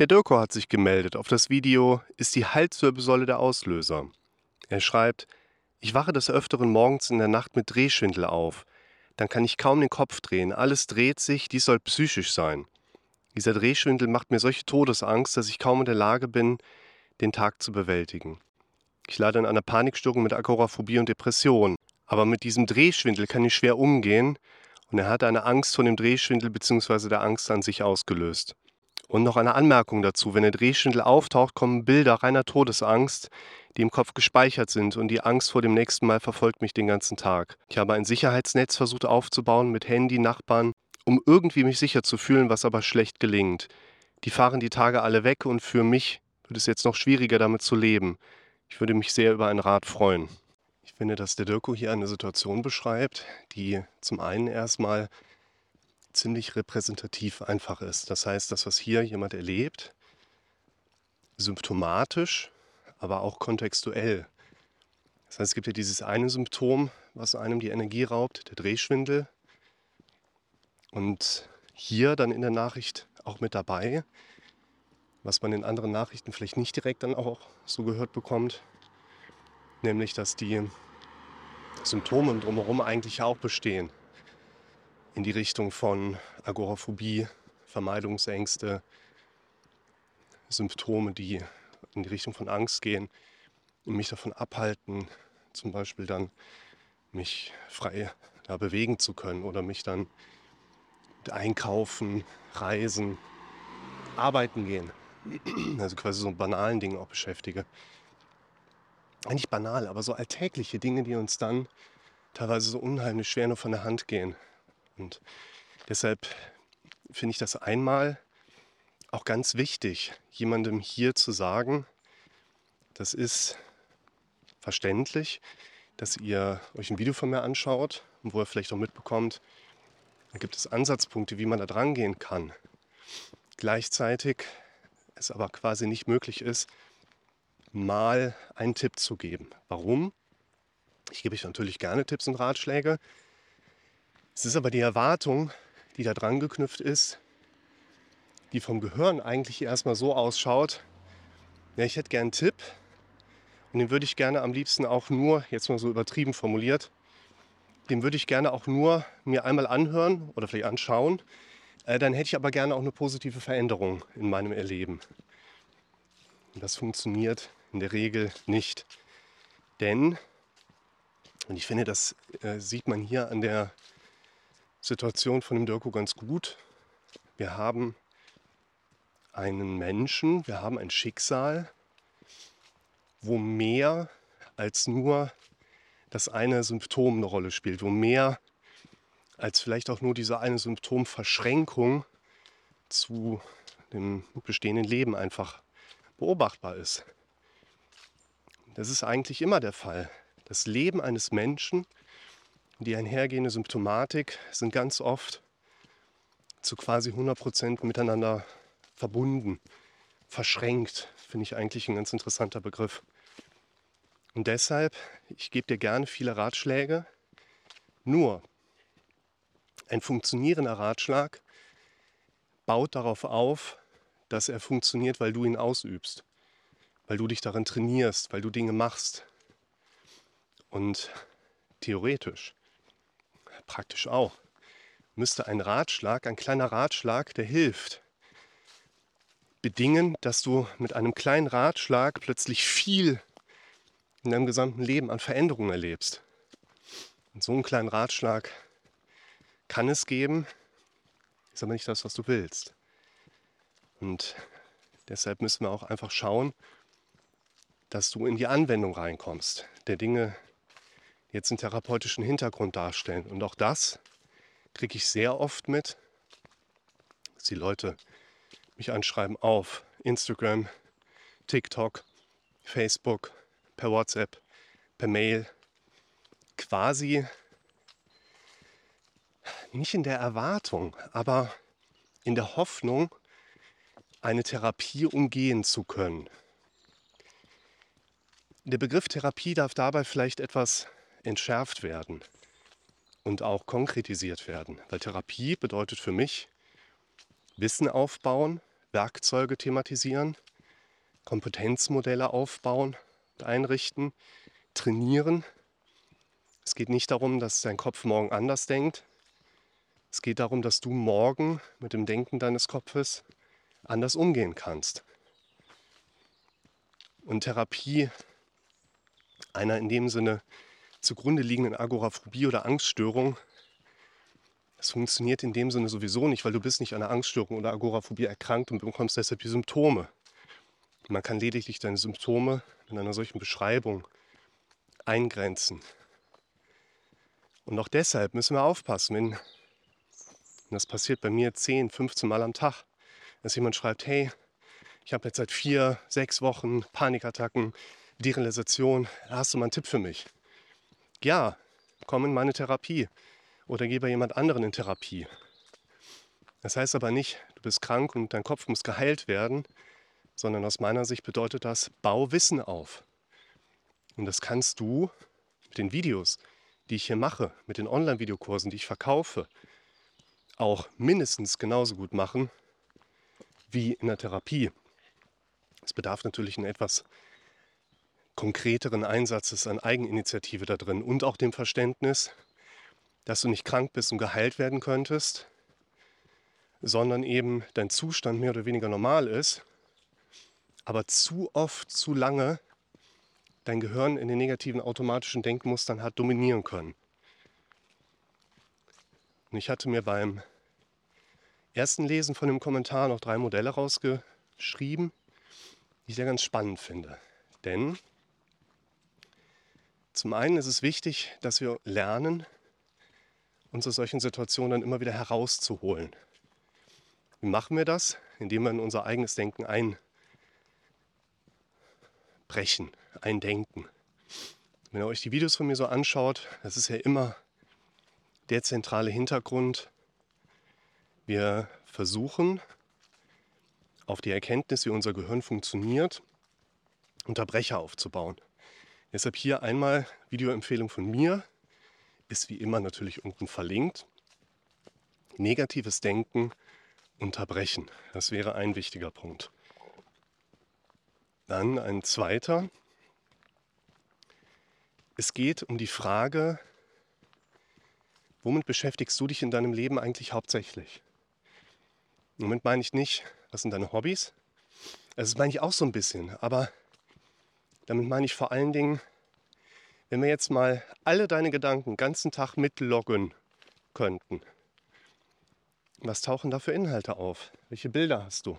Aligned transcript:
Der 0.00 0.08
Dirko 0.08 0.40
hat 0.40 0.50
sich 0.50 0.68
gemeldet. 0.68 1.14
Auf 1.14 1.28
das 1.28 1.50
Video 1.50 2.00
ist 2.16 2.34
die 2.34 2.44
Halswirbelsäule 2.44 3.26
der 3.26 3.38
Auslöser. 3.38 4.10
Er 4.68 4.80
schreibt, 4.80 5.28
ich 5.78 5.94
wache 5.94 6.12
des 6.12 6.28
Öfteren 6.28 6.70
morgens 6.70 7.10
in 7.10 7.18
der 7.18 7.28
Nacht 7.28 7.54
mit 7.54 7.72
Drehschwindel 7.72 8.24
auf. 8.24 8.64
Dann 9.16 9.28
kann 9.28 9.44
ich 9.44 9.56
kaum 9.56 9.78
den 9.78 9.88
Kopf 9.88 10.20
drehen. 10.20 10.52
Alles 10.52 10.88
dreht 10.88 11.20
sich, 11.20 11.48
dies 11.48 11.66
soll 11.66 11.78
psychisch 11.78 12.32
sein. 12.32 12.66
Dieser 13.36 13.52
Drehschwindel 13.52 14.08
macht 14.08 14.32
mir 14.32 14.40
solche 14.40 14.64
Todesangst, 14.64 15.36
dass 15.36 15.48
ich 15.48 15.60
kaum 15.60 15.78
in 15.78 15.84
der 15.84 15.94
Lage 15.94 16.26
bin, 16.26 16.58
den 17.20 17.30
Tag 17.30 17.62
zu 17.62 17.70
bewältigen. 17.70 18.40
Ich 19.06 19.18
leide 19.18 19.38
an 19.38 19.46
einer 19.46 19.62
Panikstörung 19.62 20.24
mit 20.24 20.32
Agoraphobie 20.32 20.98
und 20.98 21.08
Depression. 21.08 21.76
Aber 22.06 22.24
mit 22.24 22.42
diesem 22.42 22.66
Drehschwindel 22.66 23.28
kann 23.28 23.44
ich 23.44 23.54
schwer 23.54 23.78
umgehen 23.78 24.40
und 24.90 24.98
er 24.98 25.08
hat 25.08 25.22
eine 25.22 25.44
Angst 25.44 25.76
vor 25.76 25.84
dem 25.84 25.94
Drehschwindel 25.94 26.50
bzw. 26.50 27.08
der 27.08 27.22
Angst 27.22 27.48
an 27.52 27.62
sich 27.62 27.84
ausgelöst. 27.84 28.56
Und 29.08 29.22
noch 29.22 29.36
eine 29.36 29.54
Anmerkung 29.54 30.02
dazu, 30.02 30.34
wenn 30.34 30.42
der 30.42 30.50
Drehschwindel 30.50 31.02
auftaucht, 31.02 31.54
kommen 31.54 31.84
Bilder 31.84 32.14
reiner 32.14 32.44
Todesangst, 32.44 33.28
die 33.76 33.82
im 33.82 33.90
Kopf 33.90 34.14
gespeichert 34.14 34.70
sind 34.70 34.96
und 34.96 35.08
die 35.08 35.20
Angst 35.20 35.50
vor 35.50 35.62
dem 35.62 35.74
nächsten 35.74 36.06
Mal 36.06 36.20
verfolgt 36.20 36.62
mich 36.62 36.72
den 36.72 36.86
ganzen 36.86 37.16
Tag. 37.16 37.56
Ich 37.68 37.78
habe 37.78 37.94
ein 37.94 38.04
Sicherheitsnetz 38.04 38.76
versucht 38.76 39.04
aufzubauen 39.04 39.70
mit 39.70 39.88
Handy, 39.88 40.18
Nachbarn, 40.18 40.72
um 41.04 41.20
irgendwie 41.26 41.64
mich 41.64 41.78
sicher 41.78 42.02
zu 42.02 42.16
fühlen, 42.16 42.48
was 42.48 42.64
aber 42.64 42.82
schlecht 42.82 43.20
gelingt. 43.20 43.68
Die 44.24 44.30
fahren 44.30 44.60
die 44.60 44.70
Tage 44.70 45.02
alle 45.02 45.24
weg 45.24 45.44
und 45.44 45.60
für 45.60 45.84
mich 45.84 46.20
wird 46.48 46.56
es 46.56 46.66
jetzt 46.66 46.84
noch 46.84 46.94
schwieriger 46.94 47.38
damit 47.38 47.62
zu 47.62 47.76
leben. 47.76 48.16
Ich 48.68 48.80
würde 48.80 48.94
mich 48.94 49.12
sehr 49.12 49.32
über 49.32 49.48
einen 49.48 49.60
Rat 49.60 49.86
freuen. 49.86 50.28
Ich 50.82 50.94
finde, 50.94 51.16
dass 51.16 51.36
der 51.36 51.46
Dirko 51.46 51.74
hier 51.74 51.92
eine 51.92 52.06
Situation 52.06 52.62
beschreibt, 52.62 53.26
die 53.52 53.82
zum 54.00 54.20
einen 54.20 54.46
erstmal 54.46 55.08
ziemlich 56.14 56.56
repräsentativ 56.56 57.42
einfach 57.42 57.80
ist. 57.80 58.10
Das 58.10 58.26
heißt, 58.26 58.50
das, 58.50 58.66
was 58.66 58.78
hier 58.78 59.02
jemand 59.02 59.34
erlebt, 59.34 59.94
symptomatisch, 61.36 62.50
aber 62.98 63.20
auch 63.20 63.38
kontextuell. 63.38 64.26
Das 65.26 65.38
heißt, 65.38 65.50
es 65.50 65.54
gibt 65.54 65.66
ja 65.66 65.72
dieses 65.72 66.00
eine 66.00 66.30
Symptom, 66.30 66.90
was 67.14 67.34
einem 67.34 67.60
die 67.60 67.68
Energie 67.68 68.04
raubt, 68.04 68.48
der 68.48 68.54
Drehschwindel. 68.54 69.28
Und 70.92 71.48
hier 71.72 72.14
dann 72.14 72.30
in 72.30 72.40
der 72.40 72.52
Nachricht 72.52 73.08
auch 73.24 73.40
mit 73.40 73.54
dabei, 73.54 74.04
was 75.24 75.42
man 75.42 75.52
in 75.52 75.64
anderen 75.64 75.90
Nachrichten 75.90 76.32
vielleicht 76.32 76.56
nicht 76.56 76.76
direkt 76.76 77.02
dann 77.02 77.14
auch 77.14 77.40
so 77.64 77.82
gehört 77.82 78.12
bekommt, 78.12 78.62
nämlich 79.82 80.14
dass 80.14 80.36
die 80.36 80.68
Symptome 81.82 82.38
drumherum 82.38 82.80
eigentlich 82.80 83.22
auch 83.22 83.36
bestehen. 83.36 83.90
In 85.14 85.22
die 85.22 85.30
Richtung 85.30 85.70
von 85.70 86.16
Agoraphobie, 86.42 87.28
Vermeidungsängste, 87.66 88.82
Symptome, 90.48 91.12
die 91.12 91.40
in 91.94 92.02
die 92.02 92.08
Richtung 92.08 92.34
von 92.34 92.48
Angst 92.48 92.82
gehen 92.82 93.08
und 93.84 93.96
mich 93.96 94.08
davon 94.08 94.32
abhalten, 94.32 95.08
zum 95.52 95.72
Beispiel 95.72 96.06
dann 96.06 96.30
mich 97.12 97.52
frei 97.68 98.10
ja, 98.48 98.56
bewegen 98.56 98.98
zu 98.98 99.14
können 99.14 99.44
oder 99.44 99.62
mich 99.62 99.82
dann 99.82 100.08
einkaufen, 101.30 102.24
reisen, 102.54 103.16
arbeiten 104.16 104.66
gehen. 104.66 104.90
Also 105.78 105.96
quasi 105.96 106.20
so 106.20 106.30
banalen 106.32 106.80
Dingen 106.80 106.98
auch 106.98 107.08
beschäftige 107.08 107.64
nicht 109.32 109.48
banal, 109.48 109.86
aber 109.86 110.02
so 110.02 110.12
alltägliche 110.12 110.78
Dinge, 110.78 111.02
die 111.02 111.14
uns 111.14 111.38
dann 111.38 111.66
teilweise 112.34 112.68
so 112.68 112.78
unheimlich 112.78 113.28
schwer 113.28 113.48
nur 113.48 113.56
von 113.56 113.72
der 113.72 113.84
Hand 113.84 114.06
gehen. 114.06 114.36
Und 114.96 115.20
deshalb 115.88 116.26
finde 117.10 117.32
ich 117.32 117.38
das 117.38 117.56
einmal 117.56 118.18
auch 119.10 119.24
ganz 119.24 119.54
wichtig, 119.54 120.12
jemandem 120.30 120.80
hier 120.80 121.14
zu 121.14 121.32
sagen, 121.32 121.86
das 122.94 123.14
ist 123.14 123.58
verständlich, 124.60 125.40
dass 125.96 126.16
ihr 126.16 126.60
euch 126.74 126.90
ein 126.90 126.98
Video 126.98 127.12
von 127.12 127.30
mir 127.30 127.42
anschaut, 127.42 128.02
wo 128.22 128.40
ihr 128.40 128.46
vielleicht 128.46 128.72
auch 128.72 128.76
mitbekommt, 128.76 129.40
da 130.32 130.38
gibt 130.38 130.56
es 130.56 130.66
Ansatzpunkte, 130.66 131.38
wie 131.38 131.46
man 131.46 131.60
da 131.60 131.66
dran 131.66 131.94
gehen 131.94 132.18
kann. 132.18 132.52
Gleichzeitig 133.56 134.44
es 135.14 135.30
aber 135.30 135.48
quasi 135.48 135.86
nicht 135.86 136.08
möglich 136.08 136.40
ist, 136.40 136.68
mal 137.70 138.34
einen 138.54 138.74
Tipp 138.74 138.98
zu 138.98 139.16
geben. 139.16 139.50
Warum? 139.68 140.12
Ich 141.12 141.22
gebe 141.22 141.34
euch 141.34 141.44
natürlich 141.44 141.78
gerne 141.78 142.04
Tipps 142.04 142.26
und 142.26 142.34
Ratschläge. 142.34 142.98
Es 144.36 144.44
ist 144.44 144.56
aber 144.56 144.72
die 144.72 144.80
Erwartung, 144.80 145.52
die 145.96 146.02
da 146.02 146.12
dran 146.12 146.40
geknüpft 146.40 146.80
ist, 146.80 147.20
die 148.52 148.58
vom 148.58 148.80
Gehirn 148.80 149.20
eigentlich 149.20 149.62
erstmal 149.62 149.94
so 149.94 150.12
ausschaut, 150.12 150.82
ja, 151.76 151.84
ich 151.84 151.96
hätte 151.96 152.08
gerne 152.08 152.22
einen 152.22 152.32
Tipp 152.32 152.54
und 153.72 153.78
den 153.78 153.90
würde 153.90 154.04
ich 154.04 154.16
gerne 154.16 154.42
am 154.42 154.52
liebsten 154.52 154.86
auch 154.86 155.08
nur, 155.08 155.44
jetzt 155.50 155.68
mal 155.68 155.78
so 155.78 155.88
übertrieben 155.88 156.34
formuliert, 156.34 156.90
den 157.90 158.02
würde 158.02 158.16
ich 158.16 158.26
gerne 158.26 158.52
auch 158.52 158.66
nur 158.66 159.04
mir 159.24 159.44
einmal 159.44 159.68
anhören 159.68 160.30
oder 160.34 160.48
vielleicht 160.48 160.66
anschauen. 160.66 161.22
Äh, 161.86 162.00
dann 162.00 162.12
hätte 162.12 162.28
ich 162.28 162.36
aber 162.36 162.50
gerne 162.50 162.74
auch 162.74 162.80
eine 162.80 162.92
positive 162.92 163.40
Veränderung 163.40 164.04
in 164.16 164.30
meinem 164.30 164.52
Erleben. 164.52 165.00
Und 166.54 166.62
das 166.62 166.74
funktioniert 166.76 167.50
in 167.72 167.80
der 167.80 167.92
Regel 167.92 168.32
nicht. 168.46 168.84
Denn, 169.80 170.18
und 171.46 171.56
ich 171.56 171.66
finde, 171.66 171.84
das 171.84 172.16
äh, 172.42 172.58
sieht 172.58 172.88
man 172.88 173.00
hier 173.00 173.30
an 173.30 173.40
der 173.40 173.72
Situation 174.84 175.40
von 175.40 175.56
dem 175.56 175.64
Dirko 175.64 175.90
ganz 175.90 176.14
gut, 176.14 176.58
wir 177.38 177.56
haben 177.56 177.96
einen 179.32 179.78
Menschen, 179.78 180.46
wir 180.46 180.60
haben 180.60 180.78
ein 180.78 180.90
Schicksal, 180.90 181.70
wo 183.22 183.38
mehr 183.38 184.10
als 184.56 184.86
nur 184.86 185.32
das 186.10 186.28
eine 186.28 186.62
Symptom 186.62 187.16
eine 187.16 187.24
Rolle 187.24 187.50
spielt, 187.50 187.80
wo 187.80 187.88
mehr 187.88 188.38
als 189.38 189.58
vielleicht 189.58 189.88
auch 189.88 190.02
nur 190.02 190.12
diese 190.12 190.40
eine 190.40 190.58
Symptomverschränkung 190.58 192.04
zu 192.90 193.40
dem 193.94 194.24
bestehenden 194.44 194.84
Leben 194.84 195.16
einfach 195.16 195.62
beobachtbar 196.18 196.76
ist. 196.76 197.06
Das 198.74 198.90
ist 198.90 199.02
eigentlich 199.02 199.40
immer 199.40 199.60
der 199.60 199.72
Fall. 199.72 200.10
Das 200.44 200.66
Leben 200.66 201.00
eines 201.00 201.32
Menschen, 201.32 201.86
die 202.78 202.96
einhergehende 202.96 203.50
Symptomatik 203.50 204.38
sind 204.50 204.72
ganz 204.72 205.00
oft 205.00 205.42
zu 206.62 206.76
quasi 206.76 207.10
100% 207.10 207.84
miteinander 207.86 208.44
verbunden, 208.94 209.60
verschränkt, 210.28 211.12
finde 211.16 211.44
ich 211.44 211.56
eigentlich 211.56 211.88
ein 211.88 211.96
ganz 211.96 212.12
interessanter 212.12 212.60
Begriff. 212.60 213.02
Und 214.34 214.46
deshalb, 214.46 214.94
ich 215.36 215.50
gebe 215.50 215.66
dir 215.66 215.78
gerne 215.78 216.06
viele 216.06 216.36
Ratschläge, 216.36 217.06
nur 218.04 218.42
ein 219.88 220.00
funktionierender 220.00 220.72
Ratschlag 220.72 221.40
baut 222.66 222.94
darauf 222.94 223.24
auf, 223.24 223.78
dass 224.28 224.48
er 224.48 224.58
funktioniert, 224.58 225.20
weil 225.20 225.32
du 225.32 225.44
ihn 225.44 225.56
ausübst 225.56 226.24
weil 227.06 227.16
du 227.16 227.26
dich 227.26 227.40
darin 227.40 227.64
trainierst, 227.64 228.32
weil 228.32 228.40
du 228.40 228.50
Dinge 228.50 228.72
machst. 228.72 229.26
Und 230.70 231.10
theoretisch, 231.80 232.54
praktisch 233.66 234.06
auch, 234.06 234.32
müsste 235.14 235.46
ein 235.46 235.60
Ratschlag, 235.60 236.26
ein 236.26 236.36
kleiner 236.36 236.66
Ratschlag, 236.66 237.34
der 237.34 237.44
hilft, 237.44 238.02
bedingen, 239.62 240.16
dass 240.20 240.42
du 240.42 240.66
mit 240.78 240.92
einem 240.92 241.14
kleinen 241.14 241.46
Ratschlag 241.46 242.20
plötzlich 242.20 242.64
viel 242.64 243.20
in 244.22 244.30
deinem 244.30 244.46
gesamten 244.46 244.82
Leben 244.82 245.10
an 245.10 245.20
Veränderungen 245.20 245.70
erlebst. 245.70 246.22
Und 247.32 247.42
so 247.42 247.52
einen 247.52 247.62
kleinen 247.62 247.88
Ratschlag 247.88 248.50
kann 249.68 249.88
es 249.88 250.06
geben, 250.06 250.46
ist 251.52 251.62
aber 251.62 251.72
nicht 251.72 251.88
das, 251.88 252.04
was 252.04 252.14
du 252.14 252.26
willst. 252.26 252.74
Und 254.00 254.36
deshalb 255.08 255.40
müssen 255.40 255.64
wir 255.64 255.70
auch 255.70 255.82
einfach 255.82 256.10
schauen, 256.10 256.52
dass 257.90 258.10
du 258.10 258.26
in 258.26 258.36
die 258.36 258.46
Anwendung 258.46 258.94
reinkommst, 258.94 259.66
der 259.86 259.96
Dinge 259.96 260.36
jetzt 261.34 261.50
einen 261.50 261.58
therapeutischen 261.58 262.22
Hintergrund 262.22 262.76
darstellen. 262.76 263.26
Und 263.26 263.42
auch 263.42 263.56
das 263.56 263.98
kriege 264.72 264.96
ich 264.96 265.08
sehr 265.08 265.38
oft 265.40 265.68
mit, 265.68 265.96
dass 267.34 267.44
die 267.44 267.56
Leute 267.56 267.96
mich 268.76 268.92
anschreiben 268.92 269.36
auf 269.36 269.84
Instagram, 270.04 270.68
TikTok, 271.48 272.04
Facebook, 272.62 273.32
per 273.76 273.90
WhatsApp, 273.90 274.40
per 274.96 275.08
Mail, 275.08 275.46
quasi 276.56 277.26
nicht 279.72 279.92
in 279.92 280.04
der 280.04 280.18
Erwartung, 280.18 280.96
aber 281.10 281.52
in 282.22 282.36
der 282.36 282.56
Hoffnung, 282.56 283.12
eine 284.22 284.44
Therapie 284.44 285.04
umgehen 285.04 285.64
zu 285.64 285.82
können. 285.82 286.30
Der 288.62 288.78
Begriff 288.78 289.08
Therapie 289.08 289.52
darf 289.52 289.74
dabei 289.74 290.04
vielleicht 290.04 290.40
etwas 290.40 290.86
entschärft 291.24 291.82
werden 291.82 292.20
und 293.24 293.42
auch 293.42 293.66
konkretisiert 293.66 294.46
werden, 294.46 294.80
weil 294.90 295.00
Therapie 295.00 295.56
bedeutet 295.56 295.98
für 295.98 296.12
mich 296.12 296.48
Wissen 297.56 297.88
aufbauen, 297.88 298.60
Werkzeuge 298.92 299.56
thematisieren, 299.56 300.36
Kompetenzmodelle 301.24 302.32
aufbauen 302.32 302.96
und 303.34 303.44
einrichten, 303.44 304.12
trainieren. 304.74 305.44
Es 306.64 306.74
geht 306.74 306.88
nicht 306.88 307.10
darum, 307.10 307.40
dass 307.40 307.60
dein 307.60 307.76
Kopf 307.76 308.04
morgen 308.04 308.32
anders 308.32 308.66
denkt. 308.66 309.04
Es 310.10 310.22
geht 310.22 310.38
darum, 310.38 310.62
dass 310.62 310.80
du 310.80 310.90
morgen 310.90 311.60
mit 311.80 311.92
dem 311.92 312.06
Denken 312.06 312.38
deines 312.38 312.68
Kopfes 312.68 313.24
anders 313.82 314.16
umgehen 314.16 314.54
kannst. 314.54 315.04
Und 317.24 317.42
Therapie 317.44 318.10
einer 319.52 319.78
in 319.78 319.88
dem 319.88 320.08
Sinne 320.08 320.42
zugrunde 321.04 321.42
liegenden 321.42 321.76
Agoraphobie 321.76 322.46
oder 322.46 322.66
Angststörung, 322.66 323.36
das 324.76 324.90
funktioniert 324.90 325.42
in 325.42 325.52
dem 325.52 325.70
Sinne 325.70 325.88
sowieso 325.88 326.28
nicht, 326.28 326.44
weil 326.44 326.52
du 326.52 326.60
bist 326.60 326.80
nicht 326.80 326.94
an 326.94 327.02
einer 327.02 327.10
Angststörung 327.10 327.58
oder 327.58 327.72
Agoraphobie 327.72 328.26
erkrankt 328.26 328.70
und 328.70 328.84
bekommst 328.84 329.16
deshalb 329.16 329.40
die 329.40 329.48
Symptome. 329.48 330.08
Man 331.08 331.22
kann 331.22 331.40
lediglich 331.40 331.78
deine 331.78 331.96
Symptome 331.96 332.62
in 332.88 332.98
einer 332.98 333.14
solchen 333.14 333.38
Beschreibung 333.38 334.06
eingrenzen. 335.04 335.80
Und 337.64 337.78
auch 337.78 337.88
deshalb 337.88 338.34
müssen 338.34 338.56
wir 338.56 338.62
aufpassen, 338.62 339.14
wenn 339.16 339.38
das 340.70 340.86
passiert 340.86 341.20
bei 341.20 341.30
mir 341.30 341.54
10, 341.54 341.90
15 341.90 342.28
Mal 342.28 342.42
am 342.42 342.52
Tag, 342.52 342.84
dass 343.42 343.54
jemand 343.54 343.76
schreibt, 343.76 344.06
hey, 344.06 344.30
ich 345.04 345.12
habe 345.12 345.28
jetzt 345.28 345.36
seit 345.36 345.50
vier, 345.50 345.98
sechs 346.08 346.42
Wochen 346.42 346.82
Panikattacken, 346.92 347.72
Derealisation, 348.18 349.08
hast 349.28 349.54
du 349.54 349.58
mal 349.58 349.64
einen 349.64 349.70
Tipp 349.70 349.86
für 349.86 349.98
mich? 349.98 350.26
Ja, 351.22 351.56
komm 352.06 352.24
in 352.24 352.34
meine 352.34 352.52
Therapie 352.52 353.08
oder 353.66 353.86
geh 353.86 353.98
bei 353.98 354.08
jemand 354.08 354.36
anderen 354.36 354.62
in 354.62 354.72
Therapie. 354.72 355.26
Das 356.60 356.76
heißt 356.76 356.94
aber 356.94 357.10
nicht, 357.10 357.38
du 357.54 357.62
bist 357.62 357.82
krank 357.82 358.14
und 358.14 358.32
dein 358.32 358.42
Kopf 358.42 358.68
muss 358.68 358.82
geheilt 358.82 359.28
werden, 359.28 359.64
sondern 360.34 360.64
aus 360.64 360.80
meiner 360.80 361.04
Sicht 361.04 361.22
bedeutet 361.22 361.64
das, 361.64 361.90
bau 362.02 362.32
Wissen 362.32 362.60
auf. 362.60 363.04
Und 364.16 364.24
das 364.26 364.40
kannst 364.40 364.80
du 364.80 365.10
mit 365.68 365.78
den 365.78 365.92
Videos, 365.92 366.38
die 366.90 366.96
ich 366.96 367.04
hier 367.04 367.16
mache, 367.16 367.52
mit 367.66 367.78
den 367.78 367.88
Online-Videokursen, 367.88 368.70
die 368.70 368.76
ich 368.76 368.86
verkaufe, 368.86 369.48
auch 370.56 370.88
mindestens 370.96 371.58
genauso 371.58 371.96
gut 371.96 372.14
machen 372.14 372.50
wie 373.70 373.94
in 373.94 374.06
der 374.06 374.18
Therapie. 374.18 374.70
Es 375.84 375.92
bedarf 375.92 376.24
natürlich 376.24 376.56
einen 376.56 376.66
etwas 376.66 377.04
konkreteren 378.34 379.04
Einsatzes 379.04 379.66
an 379.66 379.78
Eigeninitiative 379.78 380.66
da 380.66 380.76
drin 380.76 381.02
und 381.02 381.24
auch 381.24 381.36
dem 381.36 381.52
Verständnis, 381.52 382.30
dass 383.24 383.40
du 383.40 383.48
nicht 383.48 383.64
krank 383.64 383.92
bist 383.92 384.12
und 384.12 384.18
geheilt 384.18 384.58
werden 384.58 384.80
könntest, 384.80 385.48
sondern 386.82 387.22
eben 387.22 387.64
dein 387.74 387.90
Zustand 387.90 388.40
mehr 388.40 388.50
oder 388.50 388.66
weniger 388.66 388.88
normal 388.88 389.28
ist, 389.28 389.64
aber 390.84 391.06
zu 391.06 391.48
oft, 391.54 391.90
zu 391.90 392.12
lange 392.12 392.60
dein 393.64 393.80
Gehirn 393.80 394.18
in 394.18 394.28
den 394.28 394.38
negativen 394.38 394.80
automatischen 394.80 395.42
Denkmustern 395.42 396.02
hat 396.02 396.18
dominieren 396.18 396.64
können. 396.64 396.94
Und 399.50 399.58
ich 399.58 399.70
hatte 399.70 399.88
mir 399.88 400.02
beim 400.02 400.42
ersten 401.72 402.04
Lesen 402.04 402.34
von 402.34 402.48
dem 402.48 402.60
Kommentar 402.60 403.08
noch 403.08 403.20
drei 403.20 403.38
Modelle 403.38 403.70
rausgeschrieben, 403.70 405.12
die 406.06 406.10
ich 406.10 406.16
sehr 406.16 406.26
ganz 406.26 406.42
spannend 406.42 406.78
finde. 406.78 407.18
Denn 407.64 407.96
zum 410.14 410.32
einen 410.32 410.56
ist 410.56 410.66
es 410.66 410.82
wichtig, 410.82 411.36
dass 411.40 411.60
wir 411.60 411.78
lernen, 411.84 412.46
uns 413.72 413.86
aus 413.86 413.96
solchen 413.96 414.20
Situationen 414.20 414.70
dann 414.70 414.82
immer 414.82 415.00
wieder 415.00 415.12
herauszuholen. 415.12 416.14
Wie 417.40 417.48
machen 417.48 417.76
wir 417.76 417.84
das? 417.84 418.16
Indem 418.38 418.62
wir 418.62 418.70
in 418.70 418.80
unser 418.80 419.04
eigenes 419.04 419.34
Denken 419.34 419.66
einbrechen, 422.46 422.92
eindenken. 423.20 423.88
Wenn 424.92 425.02
ihr 425.02 425.06
euch 425.06 425.22
die 425.22 425.32
Videos 425.32 425.56
von 425.56 425.66
mir 425.66 425.74
so 425.74 425.86
anschaut, 425.86 426.48
das 426.62 426.76
ist 426.76 426.86
ja 426.88 426.96
immer 426.96 427.36
der 428.50 428.62
zentrale 428.62 429.10
Hintergrund. 429.10 429.90
Wir 431.26 431.68
versuchen 431.84 432.60
auf 434.06 434.20
die 434.20 434.30
Erkenntnis, 434.30 434.86
wie 434.86 434.90
unser 434.90 435.12
Gehirn 435.12 435.42
funktioniert, 435.42 436.22
Unterbrecher 437.24 437.78
aufzubauen. 437.80 438.36
Deshalb 439.14 439.36
hier 439.36 439.62
einmal 439.62 440.08
Videoempfehlung 440.30 440.88
von 440.88 441.08
mir, 441.08 441.44
ist 442.28 442.50
wie 442.50 442.56
immer 442.56 442.80
natürlich 442.80 443.24
unten 443.24 443.46
verlinkt. 443.46 444.08
Negatives 445.36 446.00
Denken 446.00 446.50
unterbrechen. 447.20 447.88
Das 448.12 448.32
wäre 448.32 448.56
ein 448.56 448.74
wichtiger 448.74 449.12
Punkt. 449.12 449.52
Dann 451.46 451.78
ein 451.78 452.02
zweiter. 452.02 452.68
Es 455.16 455.32
geht 455.32 455.62
um 455.62 455.78
die 455.78 455.86
Frage, 455.86 456.58
womit 458.42 458.66
beschäftigst 458.66 459.20
du 459.20 459.28
dich 459.28 459.42
in 459.42 459.52
deinem 459.52 459.74
Leben 459.74 460.00
eigentlich 460.00 460.32
hauptsächlich? 460.32 461.02
Im 462.38 462.46
Moment 462.46 462.64
meine 462.64 462.82
ich 462.82 462.92
nicht, 462.92 463.22
was 463.52 463.62
sind 463.62 463.70
deine 463.70 463.92
Hobbys? 463.92 464.34
Das 465.14 465.36
meine 465.36 465.50
ich 465.50 465.60
auch 465.60 465.70
so 465.70 465.84
ein 465.84 465.92
bisschen, 465.92 466.36
aber 466.38 466.68
damit 467.86 468.08
meine 468.08 468.26
ich 468.26 468.34
vor 468.34 468.52
allen 468.52 468.72
Dingen, 468.72 469.00
wenn 470.08 470.22
wir 470.22 470.28
jetzt 470.28 470.50
mal 470.50 470.82
alle 471.04 471.28
deine 471.28 471.50
Gedanken 471.50 471.92
den 471.92 471.96
ganzen 471.96 472.30
Tag 472.30 472.56
mitloggen 472.56 473.34
könnten. 473.94 474.40
Was 475.98 476.20
tauchen 476.20 476.50
da 476.50 476.58
für 476.58 476.72
Inhalte 476.72 477.16
auf? 477.16 477.52
Welche 477.68 477.88
Bilder 477.88 478.24
hast 478.24 478.46
du? 478.46 478.58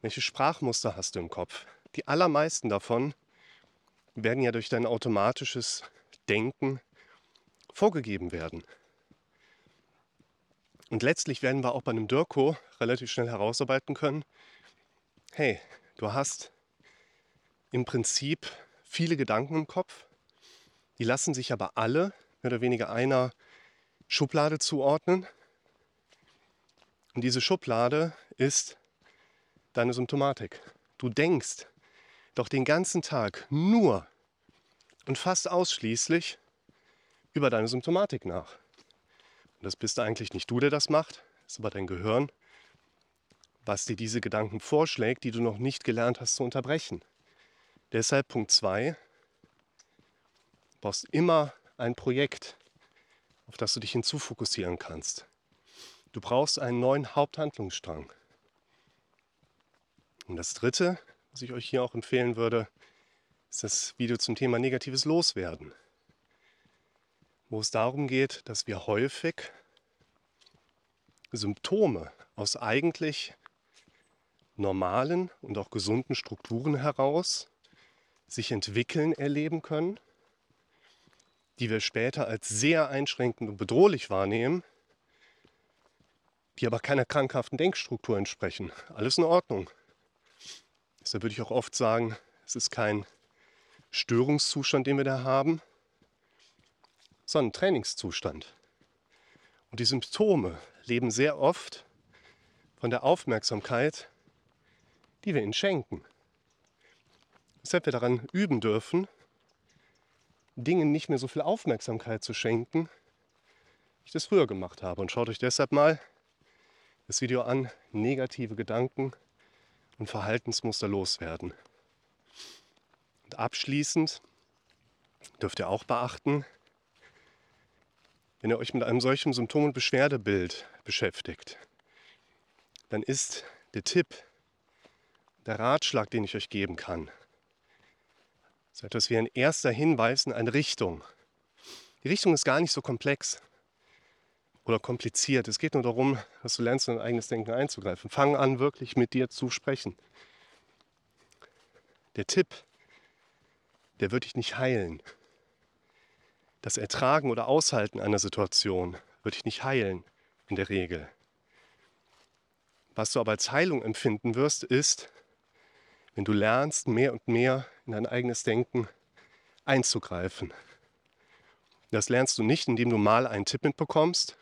Welche 0.00 0.20
Sprachmuster 0.20 0.96
hast 0.96 1.14
du 1.14 1.20
im 1.20 1.28
Kopf? 1.28 1.66
Die 1.94 2.08
allermeisten 2.08 2.68
davon 2.68 3.14
werden 4.14 4.42
ja 4.42 4.52
durch 4.52 4.68
dein 4.68 4.86
automatisches 4.86 5.82
Denken 6.28 6.80
vorgegeben 7.72 8.32
werden. 8.32 8.64
Und 10.90 11.02
letztlich 11.02 11.42
werden 11.42 11.62
wir 11.62 11.74
auch 11.74 11.82
bei 11.82 11.92
einem 11.92 12.08
Dirko 12.08 12.56
relativ 12.80 13.10
schnell 13.10 13.28
herausarbeiten 13.28 13.94
können, 13.94 14.24
hey, 15.32 15.60
du 15.98 16.12
hast 16.12 16.52
im 17.70 17.84
Prinzip 17.84 18.46
viele 18.82 19.16
Gedanken 19.16 19.56
im 19.56 19.66
Kopf, 19.66 20.06
die 20.98 21.04
lassen 21.04 21.34
sich 21.34 21.52
aber 21.52 21.76
alle 21.76 22.12
mehr 22.42 22.52
oder 22.52 22.60
weniger 22.60 22.90
einer 22.90 23.30
Schublade 24.08 24.58
zuordnen. 24.58 25.26
Und 27.14 27.22
diese 27.22 27.40
Schublade 27.40 28.12
ist 28.36 28.78
deine 29.72 29.92
Symptomatik. 29.92 30.60
Du 30.98 31.08
denkst 31.08 31.66
doch 32.34 32.48
den 32.48 32.64
ganzen 32.64 33.02
Tag 33.02 33.46
nur 33.50 34.06
und 35.06 35.18
fast 35.18 35.50
ausschließlich 35.50 36.38
über 37.32 37.50
deine 37.50 37.68
Symptomatik 37.68 38.24
nach. 38.24 38.58
Und 39.58 39.64
das 39.64 39.76
bist 39.76 39.98
eigentlich 39.98 40.32
nicht 40.32 40.50
du, 40.50 40.60
der 40.60 40.70
das 40.70 40.88
macht, 40.88 41.22
ist 41.46 41.58
aber 41.58 41.70
dein 41.70 41.86
Gehirn, 41.86 42.30
was 43.64 43.84
dir 43.84 43.96
diese 43.96 44.20
Gedanken 44.20 44.60
vorschlägt, 44.60 45.24
die 45.24 45.30
du 45.30 45.42
noch 45.42 45.58
nicht 45.58 45.84
gelernt 45.84 46.20
hast 46.20 46.36
zu 46.36 46.42
unterbrechen. 46.42 47.02
Deshalb 47.92 48.28
Punkt 48.28 48.50
2, 48.50 48.96
du 50.70 50.78
brauchst 50.80 51.04
immer 51.10 51.52
ein 51.76 51.94
Projekt, 51.94 52.56
auf 53.46 53.56
das 53.56 53.74
du 53.74 53.80
dich 53.80 53.92
hinzufokussieren 53.92 54.78
kannst. 54.78 55.26
Du 56.12 56.20
brauchst 56.20 56.58
einen 56.58 56.80
neuen 56.80 57.14
Haupthandlungsstrang. 57.14 58.12
Und 60.26 60.36
das 60.36 60.54
Dritte, 60.54 60.98
was 61.32 61.42
ich 61.42 61.52
euch 61.52 61.68
hier 61.68 61.82
auch 61.82 61.94
empfehlen 61.94 62.36
würde, 62.36 62.68
ist 63.48 63.64
das 63.64 63.94
Video 63.98 64.16
zum 64.16 64.36
Thema 64.36 64.58
negatives 64.58 65.04
Loswerden 65.04 65.72
wo 67.50 67.60
es 67.60 67.70
darum 67.70 68.06
geht, 68.06 68.48
dass 68.48 68.66
wir 68.66 68.86
häufig 68.86 69.52
Symptome 71.32 72.12
aus 72.36 72.56
eigentlich 72.56 73.34
normalen 74.56 75.30
und 75.42 75.58
auch 75.58 75.70
gesunden 75.70 76.14
Strukturen 76.14 76.76
heraus 76.76 77.49
sich 78.30 78.52
entwickeln 78.52 79.12
erleben 79.12 79.60
können, 79.60 79.98
die 81.58 81.68
wir 81.68 81.80
später 81.80 82.28
als 82.28 82.48
sehr 82.48 82.88
einschränkend 82.88 83.50
und 83.50 83.56
bedrohlich 83.56 84.08
wahrnehmen, 84.08 84.62
die 86.58 86.66
aber 86.66 86.78
keiner 86.78 87.04
krankhaften 87.04 87.58
Denkstruktur 87.58 88.16
entsprechen. 88.16 88.70
Alles 88.94 89.18
in 89.18 89.24
Ordnung. 89.24 89.68
Deshalb 91.02 91.24
würde 91.24 91.32
ich 91.32 91.42
auch 91.42 91.50
oft 91.50 91.74
sagen, 91.74 92.16
es 92.46 92.54
ist 92.54 92.70
kein 92.70 93.04
Störungszustand, 93.90 94.86
den 94.86 94.96
wir 94.96 95.04
da 95.04 95.22
haben, 95.22 95.60
sondern 97.24 97.52
Trainingszustand. 97.52 98.54
Und 99.70 99.80
die 99.80 99.84
Symptome 99.84 100.58
leben 100.84 101.10
sehr 101.10 101.38
oft 101.38 101.84
von 102.76 102.90
der 102.90 103.02
Aufmerksamkeit, 103.02 104.08
die 105.24 105.34
wir 105.34 105.42
ihnen 105.42 105.52
schenken. 105.52 106.04
Weshalb 107.62 107.86
wir 107.86 107.92
daran 107.92 108.26
üben 108.32 108.60
dürfen, 108.60 109.08
Dingen 110.56 110.92
nicht 110.92 111.08
mehr 111.08 111.18
so 111.18 111.28
viel 111.28 111.42
Aufmerksamkeit 111.42 112.24
zu 112.24 112.34
schenken, 112.34 112.88
wie 114.00 114.06
ich 114.06 114.12
das 114.12 114.26
früher 114.26 114.46
gemacht 114.46 114.82
habe. 114.82 115.00
Und 115.00 115.10
schaut 115.10 115.28
euch 115.28 115.38
deshalb 115.38 115.72
mal 115.72 116.00
das 117.06 117.20
Video 117.20 117.42
an, 117.42 117.70
negative 117.92 118.54
Gedanken 118.54 119.12
und 119.98 120.08
Verhaltensmuster 120.08 120.88
loswerden. 120.88 121.52
Und 123.24 123.38
abschließend 123.38 124.22
dürft 125.40 125.58
ihr 125.58 125.68
auch 125.68 125.84
beachten, 125.84 126.44
wenn 128.40 128.50
ihr 128.50 128.58
euch 128.58 128.72
mit 128.72 128.82
einem 128.82 129.00
solchen 129.00 129.32
Symptom- 129.32 129.64
und 129.64 129.72
Beschwerdebild 129.74 130.66
beschäftigt, 130.84 131.58
dann 132.88 133.02
ist 133.02 133.44
der 133.74 133.84
Tipp, 133.84 134.14
der 135.46 135.58
Ratschlag, 135.58 136.10
den 136.10 136.24
ich 136.24 136.34
euch 136.34 136.48
geben 136.48 136.76
kann, 136.76 137.10
so 138.80 138.86
etwas 138.86 139.10
wie 139.10 139.18
ein 139.18 139.28
erster 139.34 139.70
Hinweis 139.70 140.24
in 140.24 140.32
eine 140.32 140.54
Richtung. 140.54 141.04
Die 142.02 142.08
Richtung 142.08 142.32
ist 142.32 142.46
gar 142.46 142.58
nicht 142.60 142.72
so 142.72 142.80
komplex 142.80 143.42
oder 144.64 144.78
kompliziert. 144.78 145.48
Es 145.48 145.58
geht 145.58 145.74
nur 145.74 145.82
darum, 145.82 146.18
dass 146.42 146.56
du 146.56 146.62
lernst, 146.62 146.88
in 146.88 146.96
dein 146.96 147.04
eigenes 147.04 147.28
Denken 147.28 147.52
einzugreifen. 147.52 148.08
Fang 148.08 148.36
an, 148.36 148.58
wirklich 148.58 148.96
mit 148.96 149.12
dir 149.12 149.28
zu 149.28 149.50
sprechen. 149.50 149.98
Der 152.16 152.26
Tipp, 152.26 152.48
der 154.00 154.12
wird 154.12 154.24
dich 154.24 154.34
nicht 154.34 154.56
heilen. 154.56 155.02
Das 156.62 156.78
Ertragen 156.78 157.30
oder 157.30 157.48
Aushalten 157.48 158.00
einer 158.00 158.18
Situation 158.18 158.96
wird 159.22 159.34
dich 159.34 159.44
nicht 159.44 159.62
heilen, 159.62 160.04
in 160.48 160.56
der 160.56 160.70
Regel. 160.70 161.06
Was 162.94 163.12
du 163.12 163.20
aber 163.20 163.32
als 163.32 163.52
Heilung 163.52 163.82
empfinden 163.82 164.34
wirst, 164.36 164.64
ist, 164.64 165.12
wenn 166.14 166.24
du 166.24 166.32
lernst, 166.32 166.88
mehr 166.88 167.12
und 167.12 167.26
mehr 167.28 167.66
in 167.86 167.92
dein 167.92 168.06
eigenes 168.06 168.42
Denken 168.42 168.88
einzugreifen. 169.64 170.52
Das 171.90 172.08
lernst 172.08 172.38
du 172.38 172.42
nicht, 172.42 172.68
indem 172.68 172.90
du 172.90 172.98
mal 172.98 173.26
einen 173.26 173.44
Tipp 173.44 173.64
mitbekommst, 173.64 174.36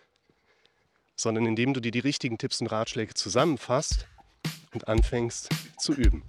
sondern 1.16 1.46
indem 1.46 1.74
du 1.74 1.80
dir 1.80 1.90
die 1.90 1.98
richtigen 1.98 2.38
Tipps 2.38 2.60
und 2.60 2.68
Ratschläge 2.68 3.14
zusammenfasst 3.14 4.06
und 4.72 4.86
anfängst 4.86 5.48
zu 5.78 5.94
üben. 5.94 6.22